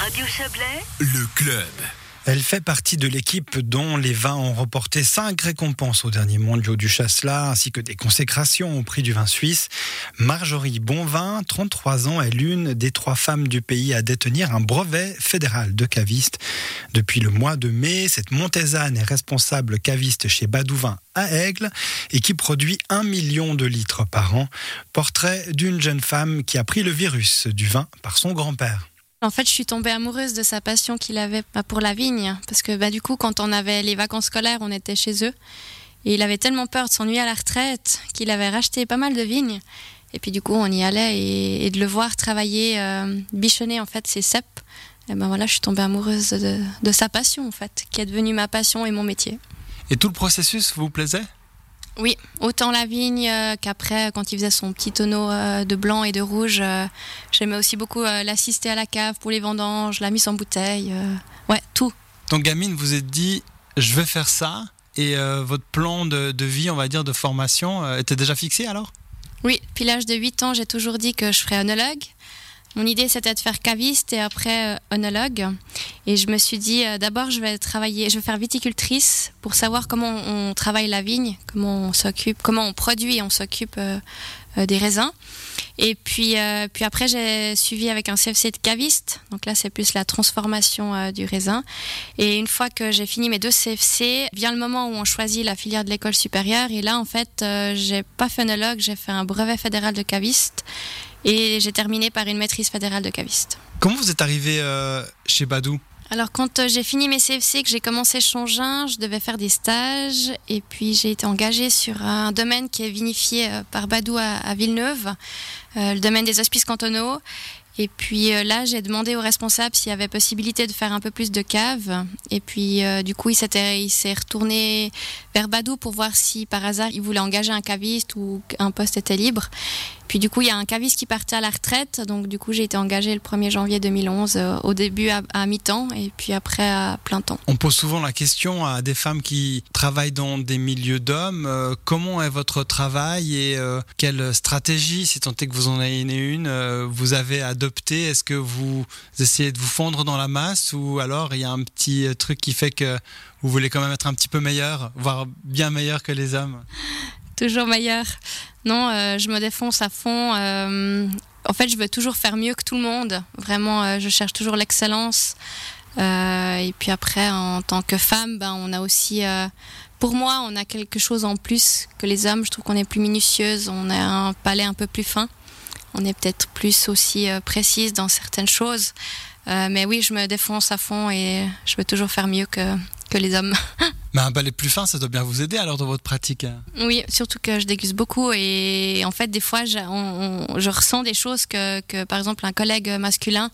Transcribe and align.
Radio 0.00 0.24
Chablais, 0.26 0.84
Le 1.00 1.26
club. 1.34 1.66
Elle 2.24 2.40
fait 2.40 2.60
partie 2.60 2.96
de 2.96 3.08
l'équipe 3.08 3.58
dont 3.58 3.96
les 3.96 4.12
vins 4.12 4.36
ont 4.36 4.54
remporté 4.54 5.02
cinq 5.02 5.40
récompenses 5.40 6.04
au 6.04 6.12
dernier 6.12 6.38
mondiaux 6.38 6.76
du 6.76 6.88
Chasselas, 6.88 7.50
ainsi 7.50 7.72
que 7.72 7.80
des 7.80 7.96
consécrations 7.96 8.78
au 8.78 8.84
prix 8.84 9.02
du 9.02 9.12
vin 9.12 9.26
suisse. 9.26 9.68
Marjorie 10.20 10.78
Bonvin, 10.78 11.42
33 11.48 12.06
ans, 12.06 12.22
est 12.22 12.30
l'une 12.30 12.74
des 12.74 12.92
trois 12.92 13.16
femmes 13.16 13.48
du 13.48 13.60
pays 13.60 13.92
à 13.92 14.02
détenir 14.02 14.54
un 14.54 14.60
brevet 14.60 15.16
fédéral 15.18 15.74
de 15.74 15.84
caviste. 15.84 16.38
Depuis 16.94 17.18
le 17.18 17.30
mois 17.30 17.56
de 17.56 17.68
mai, 17.68 18.06
cette 18.06 18.30
Montésane 18.30 18.96
est 18.96 19.02
responsable 19.02 19.80
caviste 19.80 20.28
chez 20.28 20.46
Badouvin 20.46 20.96
à 21.16 21.28
Aigle 21.32 21.70
et 22.12 22.20
qui 22.20 22.34
produit 22.34 22.78
un 22.88 23.02
million 23.02 23.56
de 23.56 23.66
litres 23.66 24.06
par 24.06 24.36
an. 24.36 24.48
Portrait 24.92 25.46
d'une 25.54 25.80
jeune 25.80 26.00
femme 26.00 26.44
qui 26.44 26.56
a 26.56 26.62
pris 26.62 26.84
le 26.84 26.92
virus 26.92 27.48
du 27.48 27.66
vin 27.66 27.88
par 28.00 28.16
son 28.16 28.32
grand-père. 28.32 28.88
En 29.20 29.30
fait, 29.30 29.46
je 29.46 29.50
suis 29.50 29.66
tombée 29.66 29.90
amoureuse 29.90 30.32
de 30.32 30.44
sa 30.44 30.60
passion 30.60 30.96
qu'il 30.96 31.18
avait 31.18 31.42
bah, 31.52 31.64
pour 31.64 31.80
la 31.80 31.92
vigne. 31.92 32.36
Parce 32.46 32.62
que 32.62 32.76
bah, 32.76 32.90
du 32.90 33.02
coup, 33.02 33.16
quand 33.16 33.40
on 33.40 33.50
avait 33.50 33.82
les 33.82 33.96
vacances 33.96 34.26
scolaires, 34.26 34.58
on 34.60 34.70
était 34.70 34.94
chez 34.94 35.24
eux. 35.24 35.34
Et 36.04 36.14
il 36.14 36.22
avait 36.22 36.38
tellement 36.38 36.68
peur 36.68 36.86
de 36.86 36.92
s'ennuyer 36.92 37.20
à 37.20 37.26
la 37.26 37.34
retraite 37.34 38.00
qu'il 38.14 38.30
avait 38.30 38.48
racheté 38.48 38.86
pas 38.86 38.96
mal 38.96 39.14
de 39.14 39.22
vignes. 39.22 39.60
Et 40.14 40.20
puis 40.20 40.30
du 40.30 40.40
coup, 40.40 40.54
on 40.54 40.70
y 40.70 40.84
allait 40.84 41.18
et, 41.18 41.70
de 41.70 41.80
le 41.80 41.86
voir 41.86 42.14
travailler, 42.14 42.80
euh, 42.80 43.20
bichonner 43.32 43.80
en 43.80 43.86
fait 43.86 44.06
ses 44.06 44.22
cèpes. 44.22 44.60
Et 45.08 45.14
ben 45.14 45.26
voilà, 45.26 45.46
je 45.46 45.52
suis 45.52 45.60
tombée 45.60 45.82
amoureuse 45.82 46.30
de 46.30 46.92
sa 46.92 47.08
passion 47.08 47.48
en 47.48 47.50
fait, 47.50 47.86
qui 47.90 48.00
est 48.00 48.06
devenue 48.06 48.32
ma 48.32 48.46
passion 48.46 48.86
et 48.86 48.90
mon 48.92 49.02
métier. 49.02 49.38
Et 49.90 49.96
tout 49.96 50.08
le 50.08 50.14
processus 50.14 50.74
vous 50.76 50.90
plaisait? 50.90 51.24
Oui, 51.98 52.16
autant 52.40 52.70
la 52.70 52.86
vigne 52.86 53.28
euh, 53.28 53.56
qu'après, 53.60 54.12
quand 54.14 54.30
il 54.30 54.38
faisait 54.38 54.52
son 54.52 54.72
petit 54.72 54.92
tonneau 54.92 55.30
euh, 55.30 55.64
de 55.64 55.74
blanc 55.74 56.04
et 56.04 56.12
de 56.12 56.20
rouge, 56.20 56.60
euh, 56.60 56.86
j'aimais 57.32 57.56
aussi 57.56 57.76
beaucoup 57.76 58.02
l'assister 58.02 58.70
à 58.70 58.76
la 58.76 58.86
cave 58.86 59.16
pour 59.20 59.32
les 59.32 59.40
vendanges, 59.40 59.98
la 59.98 60.10
mise 60.10 60.28
en 60.28 60.34
bouteille. 60.34 60.94
ouais, 61.48 61.60
tout. 61.74 61.92
Donc 62.30 62.42
gamine, 62.42 62.74
vous 62.74 62.94
êtes 62.94 63.06
dit, 63.06 63.42
je 63.76 63.94
vais 63.94 64.04
faire 64.04 64.28
ça. 64.28 64.64
Et 64.96 65.14
votre 65.16 65.64
plan 65.64 66.06
de, 66.06 66.32
de 66.32 66.44
vie, 66.44 66.70
on 66.70 66.74
va 66.74 66.88
dire, 66.88 67.04
de 67.04 67.12
formation, 67.12 67.96
était 67.96 68.16
déjà 68.16 68.34
fixé 68.34 68.66
alors? 68.66 68.92
Oui, 69.44 69.60
depuis 69.68 69.84
l'âge 69.84 70.06
de 70.06 70.14
8 70.14 70.42
ans, 70.42 70.54
j'ai 70.54 70.66
toujours 70.66 70.98
dit 70.98 71.14
que 71.14 71.30
je 71.30 71.38
ferais 71.38 71.60
onologue. 71.60 72.02
Mon 72.76 72.86
idée, 72.86 73.08
c'était 73.08 73.34
de 73.34 73.38
faire 73.38 73.60
caviste 73.60 74.12
et 74.12 74.20
après 74.20 74.74
euh, 74.74 74.76
onologue. 74.92 75.48
Et 76.06 76.16
je 76.16 76.28
me 76.28 76.36
suis 76.36 76.58
dit, 76.58 76.84
euh, 76.84 76.98
d'abord, 76.98 77.30
je 77.30 77.40
vais 77.40 77.56
travailler, 77.58 78.10
je 78.10 78.18
vais 78.18 78.22
faire 78.22 78.36
viticultrice 78.36 79.32
pour 79.40 79.54
savoir 79.54 79.88
comment 79.88 80.14
on 80.26 80.52
travaille 80.54 80.86
la 80.86 81.00
vigne, 81.00 81.36
comment 81.50 81.88
on 81.88 81.92
s'occupe, 81.92 82.38
comment 82.42 82.66
on 82.66 82.74
produit 82.74 83.16
et 83.16 83.22
on 83.22 83.30
s'occupe 83.30 83.76
euh, 83.78 83.98
des 84.66 84.76
raisins. 84.76 85.10
Et 85.78 85.94
puis, 85.94 86.34
puis 86.72 86.84
après, 86.84 87.06
j'ai 87.06 87.54
suivi 87.54 87.88
avec 87.88 88.08
un 88.08 88.16
CFC 88.16 88.50
de 88.50 88.56
caviste. 88.56 89.20
Donc 89.30 89.46
là, 89.46 89.54
c'est 89.54 89.70
plus 89.70 89.94
la 89.94 90.04
transformation 90.04 91.12
du 91.12 91.24
raisin. 91.24 91.62
Et 92.16 92.38
une 92.38 92.48
fois 92.48 92.68
que 92.68 92.90
j'ai 92.90 93.06
fini 93.06 93.28
mes 93.28 93.38
deux 93.38 93.52
CFC, 93.52 94.28
vient 94.32 94.50
le 94.50 94.58
moment 94.58 94.88
où 94.88 94.94
on 94.94 95.04
choisit 95.04 95.44
la 95.44 95.54
filière 95.54 95.84
de 95.84 95.90
l'école 95.90 96.14
supérieure. 96.14 96.72
Et 96.72 96.82
là, 96.82 96.98
en 96.98 97.04
fait, 97.04 97.44
j'ai 97.76 98.02
pas 98.16 98.28
fait 98.28 98.42
onologue, 98.42 98.80
j'ai 98.80 98.96
fait 98.96 99.12
un 99.12 99.24
brevet 99.24 99.56
fédéral 99.56 99.94
de 99.94 100.02
caviste. 100.02 100.64
Et 101.24 101.60
j'ai 101.60 101.72
terminé 101.72 102.10
par 102.10 102.26
une 102.26 102.38
maîtrise 102.38 102.68
fédérale 102.68 103.02
de 103.02 103.10
caviste. 103.10 103.58
Comment 103.80 103.96
vous 103.96 104.10
êtes 104.10 104.22
arrivé 104.22 104.60
euh, 104.60 105.04
chez 105.26 105.46
Badou? 105.46 105.78
Alors 106.10 106.32
quand 106.32 106.58
euh, 106.58 106.68
j'ai 106.68 106.82
fini 106.82 107.06
mes 107.06 107.18
CFC, 107.18 107.62
que 107.62 107.68
j'ai 107.68 107.80
commencé 107.80 108.20
Changin, 108.20 108.86
je 108.86 108.96
devais 108.96 109.20
faire 109.20 109.38
des 109.38 109.48
stages 109.48 110.32
et 110.48 110.62
puis 110.62 110.94
j'ai 110.94 111.10
été 111.10 111.26
engagée 111.26 111.70
sur 111.70 112.02
un 112.02 112.32
domaine 112.32 112.68
qui 112.70 112.82
est 112.82 112.90
vinifié 112.90 113.48
euh, 113.48 113.62
par 113.70 113.86
Badou 113.86 114.16
à, 114.18 114.54
Villeneuve, 114.54 115.14
le 115.76 116.00
domaine 116.00 116.24
des 116.24 116.40
hospices 116.40 116.64
cantonaux. 116.64 117.18
Et 117.80 117.86
puis 117.86 118.30
là, 118.30 118.64
j'ai 118.64 118.82
demandé 118.82 119.14
au 119.14 119.20
responsable 119.20 119.76
s'il 119.76 119.90
y 119.90 119.92
avait 119.92 120.08
possibilité 120.08 120.66
de 120.66 120.72
faire 120.72 120.92
un 120.92 120.98
peu 120.98 121.12
plus 121.12 121.30
de 121.30 121.42
cave. 121.42 122.04
Et 122.32 122.40
puis 122.40 122.82
du 123.04 123.14
coup, 123.14 123.30
il 123.30 123.36
s'est 123.36 124.14
retourné 124.14 124.90
vers 125.32 125.46
Badou 125.46 125.76
pour 125.76 125.92
voir 125.92 126.16
si 126.16 126.44
par 126.44 126.64
hasard 126.64 126.88
il 126.90 127.02
voulait 127.02 127.20
engager 127.20 127.52
un 127.52 127.60
caviste 127.60 128.16
ou 128.16 128.42
un 128.58 128.72
poste 128.72 128.96
était 128.96 129.16
libre. 129.16 129.48
Puis 130.08 130.18
du 130.18 130.30
coup, 130.30 130.40
il 130.40 130.48
y 130.48 130.50
a 130.50 130.56
un 130.56 130.64
caviste 130.64 130.98
qui 130.98 131.06
partait 131.06 131.36
à 131.36 131.40
la 131.40 131.50
retraite. 131.50 132.00
Donc 132.06 132.26
du 132.26 132.38
coup, 132.38 132.52
j'ai 132.52 132.64
été 132.64 132.76
engagée 132.76 133.14
le 133.14 133.20
1er 133.20 133.50
janvier 133.50 133.78
2011, 133.78 134.36
euh, 134.36 134.56
au 134.64 134.74
début 134.74 135.10
à, 135.10 135.46
mi-temps 135.46 135.88
et 135.94 136.10
puis 136.16 136.32
après 136.32 136.68
à 136.68 136.98
plein 137.04 137.20
temps. 137.20 137.38
On 137.46 137.56
pose 137.56 137.74
souvent 137.74 138.00
la 138.00 138.12
question 138.12 138.64
à 138.64 138.82
des 138.82 138.94
femmes 138.94 139.22
qui 139.22 139.62
travaillent 139.72 140.12
dans 140.12 140.38
des 140.38 140.58
milieux 140.58 141.00
d'hommes, 141.00 141.46
euh, 141.46 141.74
comment 141.84 142.22
est 142.22 142.28
votre 142.30 142.64
travail 142.64 143.36
et 143.36 143.56
euh, 143.56 143.80
quelle 143.96 144.34
stratégie, 144.34 145.06
si 145.06 145.20
tant 145.20 145.32
est 145.32 145.46
que 145.46 145.54
vous 145.54 145.68
en 145.68 145.80
ayez 145.80 146.02
une, 146.02 146.48
vous 146.84 147.12
avez 147.12 147.42
adopté 147.42 148.04
Est-ce 148.04 148.24
que 148.24 148.34
vous 148.34 148.86
essayez 149.18 149.52
de 149.52 149.58
vous 149.58 149.66
fondre 149.66 150.04
dans 150.04 150.16
la 150.16 150.28
masse 150.28 150.72
ou 150.72 151.00
alors 151.00 151.34
il 151.34 151.40
y 151.40 151.44
a 151.44 151.50
un 151.50 151.62
petit 151.62 152.06
truc 152.16 152.40
qui 152.40 152.52
fait 152.52 152.70
que 152.70 152.98
vous 153.42 153.50
voulez 153.50 153.70
quand 153.70 153.80
même 153.80 153.92
être 153.92 154.06
un 154.06 154.14
petit 154.14 154.28
peu 154.28 154.40
meilleur, 154.40 154.90
voire 154.96 155.26
bien 155.44 155.70
meilleur 155.70 156.02
que 156.02 156.12
les 156.12 156.34
hommes? 156.34 156.60
Toujours 157.38 157.66
meilleur. 157.68 158.04
Non, 158.64 158.90
euh, 158.90 159.16
je 159.18 159.28
me 159.28 159.38
défonce 159.38 159.80
à 159.80 159.88
fond. 159.88 160.34
euh, 160.34 161.06
en 161.48 161.52
fait, 161.52 161.68
je 161.68 161.76
veux 161.76 161.88
toujours 161.88 162.16
faire 162.16 162.36
mieux 162.36 162.54
que 162.54 162.64
tout 162.64 162.74
le 162.74 162.82
monde. 162.82 163.22
Vraiment, 163.38 163.84
euh, 163.84 164.00
je 164.00 164.08
cherche 164.08 164.32
toujours 164.32 164.56
l'excellence. 164.56 165.34
Euh, 165.98 166.56
et 166.56 166.74
puis 166.78 166.90
après, 166.90 167.30
en 167.30 167.62
tant 167.62 167.82
que 167.82 167.96
femme, 167.96 168.38
ben, 168.38 168.54
on 168.54 168.72
a 168.72 168.80
aussi, 168.80 169.24
euh, 169.24 169.46
pour 170.00 170.14
moi, 170.14 170.40
on 170.48 170.56
a 170.56 170.64
quelque 170.64 170.98
chose 170.98 171.24
en 171.24 171.36
plus 171.36 171.88
que 171.98 172.06
les 172.06 172.26
hommes. 172.26 172.44
Je 172.44 172.50
trouve 172.50 172.64
qu'on 172.64 172.76
est 172.76 172.84
plus 172.88 173.00
minutieuse, 173.00 173.68
on 173.68 173.88
a 173.88 173.96
un 173.96 174.32
palais 174.32 174.64
un 174.64 174.74
peu 174.74 174.88
plus 174.88 175.04
fin. 175.04 175.28
On 175.94 176.04
est 176.04 176.12
peut-être 176.18 176.48
plus 176.48 176.88
aussi 176.88 177.30
euh, 177.30 177.40
précise 177.40 177.92
dans 177.92 178.08
certaines 178.08 178.48
choses. 178.48 178.94
Mais 179.46 179.86
oui, 179.86 180.02
je 180.02 180.12
me 180.12 180.26
défonce 180.26 180.72
à 180.72 180.76
fond 180.76 181.08
et 181.08 181.48
je 181.64 181.76
veux 181.78 181.84
toujours 181.84 182.10
faire 182.10 182.26
mieux 182.26 182.44
que, 182.44 182.76
que 183.08 183.16
les 183.16 183.34
hommes. 183.34 183.54
Mais 184.14 184.22
un 184.22 184.30
balai 184.30 184.52
plus 184.52 184.70
fin, 184.70 184.86
ça 184.86 184.98
doit 184.98 185.08
bien 185.08 185.22
vous 185.22 185.42
aider 185.42 185.58
alors 185.58 185.76
dans 185.76 185.86
votre 185.86 186.02
pratique. 186.02 186.44
hein. 186.44 186.62
Oui, 186.80 187.02
surtout 187.08 187.38
que 187.42 187.60
je 187.60 187.66
déguste 187.66 187.94
beaucoup 187.94 188.32
et 188.32 189.02
en 189.04 189.10
fait 189.10 189.28
des 189.28 189.40
fois 189.40 189.64
je, 189.66 189.78
on- 189.78 190.46
on- 190.48 190.58
je 190.58 190.70
ressens 190.70 191.02
des 191.02 191.14
choses 191.14 191.44
que, 191.46 191.80
que 191.82 192.04
par 192.04 192.18
exemple 192.18 192.46
un 192.46 192.52
collègue 192.52 192.88
masculin 192.98 193.50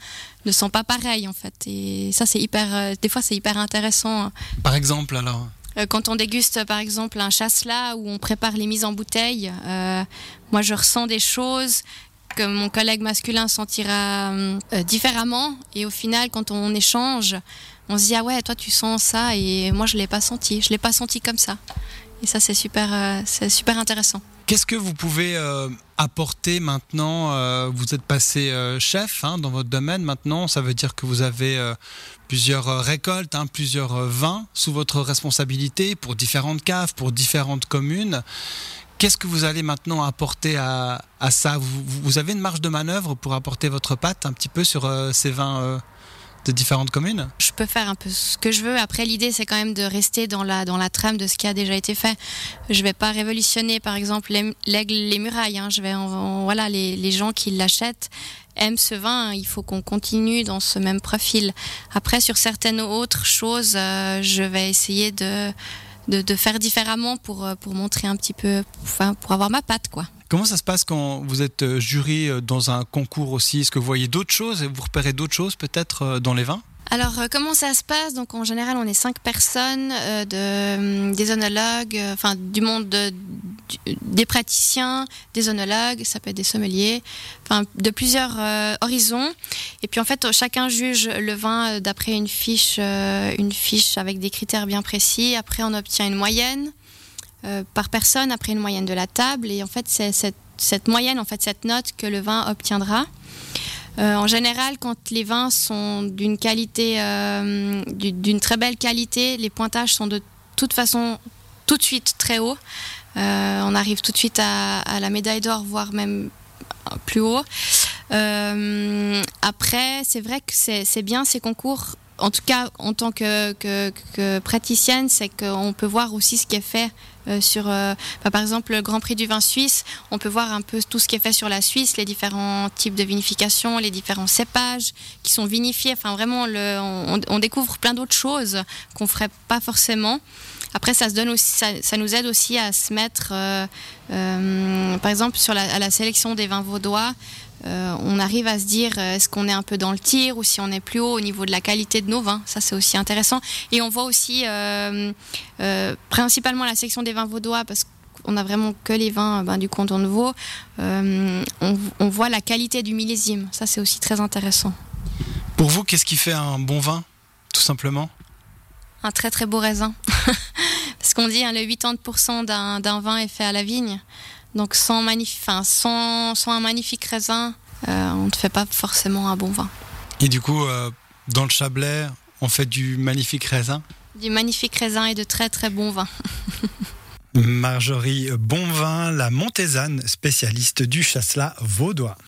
ne 0.47 0.53
sent 0.53 0.69
pas 0.71 0.85
pareil 0.85 1.27
en 1.27 1.33
fait 1.33 1.55
et 1.67 2.11
ça 2.13 2.25
c'est 2.27 2.39
hyper 2.41 2.73
euh, 2.75 2.95
des 3.01 3.09
fois 3.09 3.21
c'est 3.23 3.35
hyper 3.35 3.59
intéressant 3.59 4.31
Par 4.63 4.75
exemple 4.77 5.17
alors? 5.17 5.49
Euh, 5.77 5.87
quand 5.87 6.09
on 6.09 6.15
déguste 6.15 6.65
par 6.67 6.79
exemple 6.79 7.19
un 7.21 7.31
chasselas 7.31 7.97
où 7.97 8.09
on 8.09 8.19
prépare 8.19 8.53
les 8.53 8.67
mises 8.69 8.85
en 8.85 8.93
bouteille 8.93 9.53
euh, 9.67 10.05
moi 10.53 10.63
je 10.63 10.75
ressens 10.75 11.09
des 11.09 11.19
choses 11.19 11.83
que 12.35 12.47
mon 12.47 12.69
collègue 12.69 13.01
masculin 13.01 13.49
sentira 13.49 14.33
euh, 14.33 14.59
différemment. 14.87 15.57
Et 15.75 15.87
au 15.87 15.91
final 15.91 16.31
quand 16.31 16.51
on 16.51 16.75
échange 16.75 17.37
on 17.89 17.99
se 17.99 18.07
dit 18.07 18.15
ah 18.15 18.23
ouais 18.23 18.43
toi 18.43 18.55
tu 18.55 18.71
sens 18.71 19.03
ça. 19.03 19.37
Et 19.37 19.73
moi 19.73 19.87
je 19.87 19.97
l'ai 19.97 20.07
pas 20.07 20.21
senti. 20.21 20.61
Je 20.61 20.71
l'ai 20.71 20.79
pas 20.79 20.93
senti 20.93 21.21
comme 21.21 21.39
ça. 21.39 21.57
Et 22.23 22.27
ça 22.27 22.41
c'est 22.41 22.55
super 22.55 22.93
euh, 22.93 23.21
c'est 23.25 23.49
super 23.51 23.79
intéressant. 23.79 24.21
Qu'est-ce 24.47 24.67
que 24.67 24.77
vous 24.77 24.93
pouvez 24.93 25.37
euh, 25.39 25.71
apporter 25.97 26.61
maintenant 26.61 27.71
Vous 27.71 27.95
êtes 27.95 28.03
passé 28.03 28.53
chef 28.79 29.25
hein, 29.25 29.39
dans 29.39 29.49
votre 29.49 29.71
domaine 29.71 30.03
maintenant, 30.03 30.49
ça 30.49 30.61
veut 30.61 30.75
dire 30.75 30.95
que 30.95 31.07
vous 31.07 31.23
avez 31.23 31.59
plusieurs 32.29 32.85
récoltes, 32.85 33.35
hein, 33.35 33.47
plusieurs 33.47 33.95
vins 34.07 34.47
sous 34.53 34.71
votre 34.71 35.01
responsabilité 35.01 35.95
pour 35.95 36.15
différentes 36.15 36.63
caves, 36.63 36.93
pour 36.95 37.11
différentes 37.11 37.65
communes. 37.65 38.23
Qu'est-ce 39.05 39.19
que 39.19 39.27
vous 39.27 39.45
allez 39.45 39.63
maintenant 39.63 40.03
apporter 40.03 40.57
à, 40.57 40.99
ça 41.29 41.59
vous, 41.59 42.17
avez 42.17 42.33
une 42.33 42.39
marge 42.39 42.63
de 42.63 42.71
manœuvre 42.71 43.15
pour 43.15 43.35
apporter 43.35 43.69
votre 43.69 43.97
patte 43.97 44.25
un 44.25 44.33
petit 44.33 44.49
peu 44.49 44.65
sur 44.65 44.87
euh, 44.87 45.13
ces 45.13 45.31
vins 45.31 45.61
euh, 45.61 45.79
de 46.47 46.53
différentes 46.53 46.89
communes? 46.89 47.29
Je 47.39 47.53
peux 47.53 47.67
faire 47.67 47.91
un 47.91 47.97
peu 47.97 48.09
ce 48.09 48.39
que 48.39 48.51
je 48.51 48.63
veux. 48.63 48.79
Après, 48.79 49.05
l'idée, 49.05 49.31
c'est 49.31 49.45
quand 49.45 49.57
même 49.57 49.75
de 49.75 49.83
rester 49.83 50.27
dans 50.27 50.43
la, 50.43 50.65
dans 50.65 50.79
la 50.79 50.89
trame 50.89 51.19
de 51.19 51.27
ce 51.27 51.37
qui 51.37 51.47
a 51.47 51.53
déjà 51.53 51.75
été 51.75 51.95
fait. 51.95 52.17
Je 52.71 52.83
vais 52.83 52.95
pas 52.95 53.13
révolutionner, 53.13 53.79
par 53.79 53.95
exemple, 53.95 54.33
l'aigle, 54.67 54.95
les 54.95 55.19
murailles. 55.19 55.59
hein. 55.59 55.69
Je 55.69 55.83
vais, 55.83 55.93
voilà, 56.45 56.71
les, 56.71 56.97
les 56.97 57.13
gens 57.13 57.33
qui 57.33 57.51
l'achètent 57.51 58.09
aiment 58.57 58.79
ce 58.79 58.95
vin. 58.95 59.35
Il 59.35 59.47
faut 59.47 59.63
qu'on 59.63 59.83
continue 59.83 60.45
dans 60.45 60.61
ce 60.61 60.79
même 60.79 61.03
profil. 61.03 61.53
Après, 61.93 62.23
sur 62.23 62.39
certaines 62.39 62.81
autres 62.81 63.27
choses, 63.27 63.75
euh, 63.77 64.23
je 64.23 64.45
vais 64.45 64.71
essayer 64.71 65.13
de, 65.13 65.53
de, 66.09 66.35
faire 66.37 66.59
différemment 66.59 67.17
pour, 67.17 67.45
euh, 67.45 67.55
pour 67.55 67.75
montrer 67.75 68.09
un 68.09 68.17
petit 68.17 68.33
peu, 68.33 68.63
pour 69.21 69.33
avoir 69.33 69.51
ma 69.51 69.63
patte, 69.63 69.89
quoi. 69.89 70.07
Comment 70.29 70.45
ça 70.45 70.57
se 70.57 70.63
passe 70.63 70.85
quand 70.85 71.21
vous 71.21 71.43
êtes 71.43 71.63
euh, 71.63 71.79
jury 71.79 72.29
euh, 72.29 72.41
dans 72.41 72.71
un 72.71 72.85
concours 72.85 73.33
aussi? 73.33 73.61
Est-ce 73.61 73.71
que 73.71 73.79
vous 73.79 73.85
voyez 73.85 74.09
d'autres 74.09 74.33
choses? 74.33 74.63
Et 74.63 74.67
vous 74.67 74.83
repérez 74.83 75.13
d'autres 75.13 75.35
choses 75.35 75.57
peut-être 75.57 76.19
dans 76.19 76.35
les 76.35 76.45
vins? 76.45 76.63
Alors, 76.91 77.19
euh, 77.19 77.27
comment 77.31 77.55
ça 77.55 77.73
se 77.75 77.83
passe? 77.83 78.15
Donc, 78.15 78.35
en 78.35 78.45
général, 78.45 78.77
on 78.77 78.85
est 78.85 78.95
cinq 78.95 79.19
personnes, 79.19 79.93
euh, 79.93 80.77
hum, 80.77 81.15
des 81.15 81.31
onologues, 81.31 81.97
euh, 81.97 82.13
enfin, 82.13 82.35
du 82.37 82.61
monde 82.61 82.95
des 84.03 84.27
praticiens, 84.27 85.07
des 85.33 85.49
onologues, 85.49 86.05
ça 86.05 86.21
peut 86.21 86.31
être 86.31 86.37
des 86.37 86.45
sommeliers, 86.45 87.03
enfin, 87.45 87.65
de 87.75 87.91
plusieurs 87.91 88.37
horizons. 88.83 89.33
Et 89.83 89.89
puis, 89.89 90.01
en 90.01 90.05
fait, 90.05 90.31
chacun 90.33 90.69
juge 90.69 91.09
le 91.09 91.33
vin 91.33 91.81
d'après 91.81 92.13
une 92.13 92.29
fiche, 92.29 92.79
une 92.79 93.53
fiche 93.53 93.97
avec 93.97 94.19
des 94.19 94.31
critères 94.31 94.67
bien 94.67 94.83
précis. 94.83 95.35
Après, 95.35 95.63
on 95.63 95.73
obtient 95.73 96.07
une 96.07 96.15
moyenne 96.15 96.73
par 97.73 97.89
personne, 97.89 98.31
après 98.31 98.53
une 98.53 98.61
moyenne 98.61 98.85
de 98.85 98.95
la 98.95 99.07
table. 99.07 99.51
Et 99.51 99.63
en 99.63 99.67
fait, 99.67 99.87
c'est 99.89 100.13
cette, 100.13 100.37
cette 100.59 100.87
moyenne, 100.87 101.19
en 101.19 101.25
fait, 101.25 101.43
cette 101.43 101.65
note 101.65 101.87
que 101.97 102.07
le 102.07 102.21
vin 102.21 102.47
obtiendra. 102.49 103.07
En 103.99 104.27
général, 104.27 104.77
quand 104.79 105.11
les 105.11 105.25
vins 105.25 105.51
sont 105.51 106.03
d'une 106.03 106.37
qualité, 106.39 106.97
d'une 107.93 108.41
très 108.41 108.57
belle 108.57 108.77
qualité, 108.77 109.37
les 109.37 109.51
pointages 109.51 109.95
sont 109.95 110.07
de 110.07 110.21
toute 110.57 110.73
façon 110.73 111.19
tout 111.67 111.77
de 111.77 111.83
suite 111.83 112.15
très 112.19 112.39
hauts. 112.39 112.59
on 113.17 113.75
arrive 113.75 114.01
tout 114.01 114.13
de 114.13 114.17
suite 114.17 114.41
à, 114.41 114.83
la 115.01 115.11
médaille 115.11 115.41
d'or, 115.41 115.65
voire 115.65 115.93
même 115.93 116.31
plus 117.07 117.21
haut. 117.21 117.43
Euh, 118.13 119.23
après, 119.43 120.03
c'est 120.05 120.21
vrai 120.21 120.41
que 120.41 120.53
c'est 120.53 121.03
bien 121.03 121.25
ces 121.25 121.41
concours. 121.41 121.97
En 122.19 122.31
tout 122.31 122.43
cas, 122.47 122.69
en 122.79 122.93
tant 122.93 123.11
que, 123.11 123.53
que, 123.53 124.39
praticienne, 124.41 125.09
c'est 125.09 125.29
qu'on 125.29 125.73
peut 125.73 125.87
voir 125.87 126.15
aussi 126.15 126.37
ce 126.37 126.47
qui 126.47 126.57
est 126.57 126.61
fait 126.61 126.87
euh, 126.87 126.89
sur, 127.41 127.69
euh, 127.69 127.95
par 128.31 128.41
exemple, 128.41 128.73
le 128.73 128.83
Grand 128.83 129.01
Prix 129.01 129.15
du 129.15 129.27
vin 129.27 129.41
suisse. 129.41 129.85
On 130.11 130.19
peut 130.19 130.29
voir 130.29 130.53
un 130.53 130.61
peu 130.61 130.81
tout 130.89 130.99
ce 130.99 131.09
qui 131.09 131.17
est 131.17 131.21
fait 131.21 131.33
sur 131.33 131.49
la 131.49 131.63
Suisse, 131.63 131.97
les 131.97 132.05
différents 132.05 132.69
types 132.75 132.95
de 132.95 133.05
vinification, 133.05 133.79
les 133.79 133.91
différents 133.91 134.27
cépages 134.27 134.93
qui 135.23 135.33
sont 135.33 135.47
vinifiés. 135.47 135.93
Enfin, 135.93 136.15
vraiment, 136.15 136.47
le, 136.47 136.79
on, 137.29 137.39
découvre 137.39 137.79
plein 137.79 137.95
d'autres 137.95 138.15
choses 138.15 138.63
qu'on 138.95 139.07
ferait 139.07 139.31
pas 139.49 139.61
forcément. 139.61 140.21
Après, 140.75 140.93
ça, 140.93 141.09
se 141.09 141.15
donne 141.15 141.29
aussi, 141.29 141.53
ça, 141.83 141.97
nous 141.97 142.15
aide 142.15 142.27
aussi 142.27 142.59
à 142.59 142.73
se 142.73 142.93
mettre, 142.93 143.29
par 144.09 145.11
exemple, 145.11 145.39
sur 145.39 145.55
la, 145.55 145.63
à 145.75 145.79
la 145.79 145.91
sélection 145.91 146.35
des 146.35 146.47
vins 146.47 146.63
vaudois. 146.63 147.15
Euh, 147.67 147.97
on 148.01 148.19
arrive 148.19 148.47
à 148.47 148.59
se 148.59 148.65
dire 148.65 148.93
euh, 148.99 149.15
est-ce 149.15 149.29
qu'on 149.29 149.49
est 149.49 149.53
un 149.53 149.63
peu 149.63 149.79
dans 149.79 149.93
le 149.93 149.99
tir 149.99 150.37
ou 150.37 150.43
si 150.43 150.61
on 150.61 150.71
est 150.71 150.81
plus 150.81 151.01
haut 151.01 151.13
au 151.13 151.21
niveau 151.21 151.47
de 151.47 151.51
la 151.51 151.61
qualité 151.61 152.03
de 152.03 152.11
nos 152.11 152.21
vins. 152.21 152.43
Ça, 152.45 152.61
c'est 152.61 152.75
aussi 152.75 152.97
intéressant. 152.97 153.41
Et 153.73 153.81
on 153.81 153.89
voit 153.89 154.05
aussi 154.05 154.45
euh, 154.47 155.13
principalement 156.11 156.65
la 156.65 156.75
section 156.75 157.03
des 157.03 157.13
vins 157.13 157.27
vaudois 157.27 157.65
parce 157.65 157.87
qu'on 158.23 158.37
a 158.37 158.43
vraiment 158.43 158.75
que 158.85 158.93
les 158.93 159.11
vins 159.11 159.45
ben, 159.45 159.57
du 159.57 159.69
canton 159.69 159.99
de 159.99 160.07
Vaud. 160.07 160.33
On, 160.79 161.43
on, 162.01 162.09
voit 162.09 162.29
la 162.29 162.41
qualité 162.41 162.83
du 162.83 162.93
millésime. 162.93 163.49
Ça, 163.51 163.67
c'est 163.67 163.81
aussi 163.81 163.99
très 163.99 164.21
intéressant. 164.21 164.73
Pour 165.57 165.71
vous, 165.71 165.85
qu'est-ce 165.85 166.05
qui 166.05 166.17
fait 166.17 166.33
un 166.33 166.59
bon 166.59 166.81
vin, 166.81 167.03
tout 167.53 167.63
simplement? 167.63 168.11
Un 169.03 169.11
très 169.11 169.31
très 169.31 169.47
beau 169.47 169.59
raisin. 169.59 169.95
parce 170.99 171.15
qu'on 171.15 171.29
dit 171.29 171.45
hein, 171.45 171.53
le 171.53 171.61
80% 171.61 172.45
d'un 172.47 173.01
vin 173.01 173.19
est 173.19 173.29
fait 173.29 173.45
à 173.45 173.53
la 173.53 173.63
vigne. 173.63 174.01
Donc 174.55 174.75
sans, 174.75 175.05
sans, 175.65 176.35
sans 176.35 176.53
un 176.53 176.61
magnifique 176.61 177.05
raisin, 177.07 177.55
euh, 177.89 178.11
on 178.13 178.27
ne 178.27 178.35
fait 178.37 178.49
pas 178.49 178.67
forcément 178.71 179.29
un 179.29 179.37
bon 179.37 179.51
vin. 179.51 179.69
Et 180.21 180.29
du 180.29 180.41
coup, 180.41 180.65
euh, 180.65 180.91
dans 181.29 181.45
le 181.45 181.51
Chablais, 181.51 182.07
on 182.41 182.49
fait 182.49 182.67
du 182.67 182.97
magnifique 182.97 183.45
raisin? 183.45 183.83
Du 184.21 184.31
magnifique 184.31 184.77
raisin 184.77 185.07
et 185.07 185.15
de 185.15 185.25
très 185.25 185.49
très 185.49 185.71
bons 185.71 185.91
vins. 185.91 186.09
Marjorie 187.35 188.31
Bonvin, 188.39 189.11
la 189.11 189.31
Montésane, 189.31 190.07
spécialiste 190.07 190.83
du 190.83 191.03
chasselas 191.03 191.55
vaudois. 191.61 192.17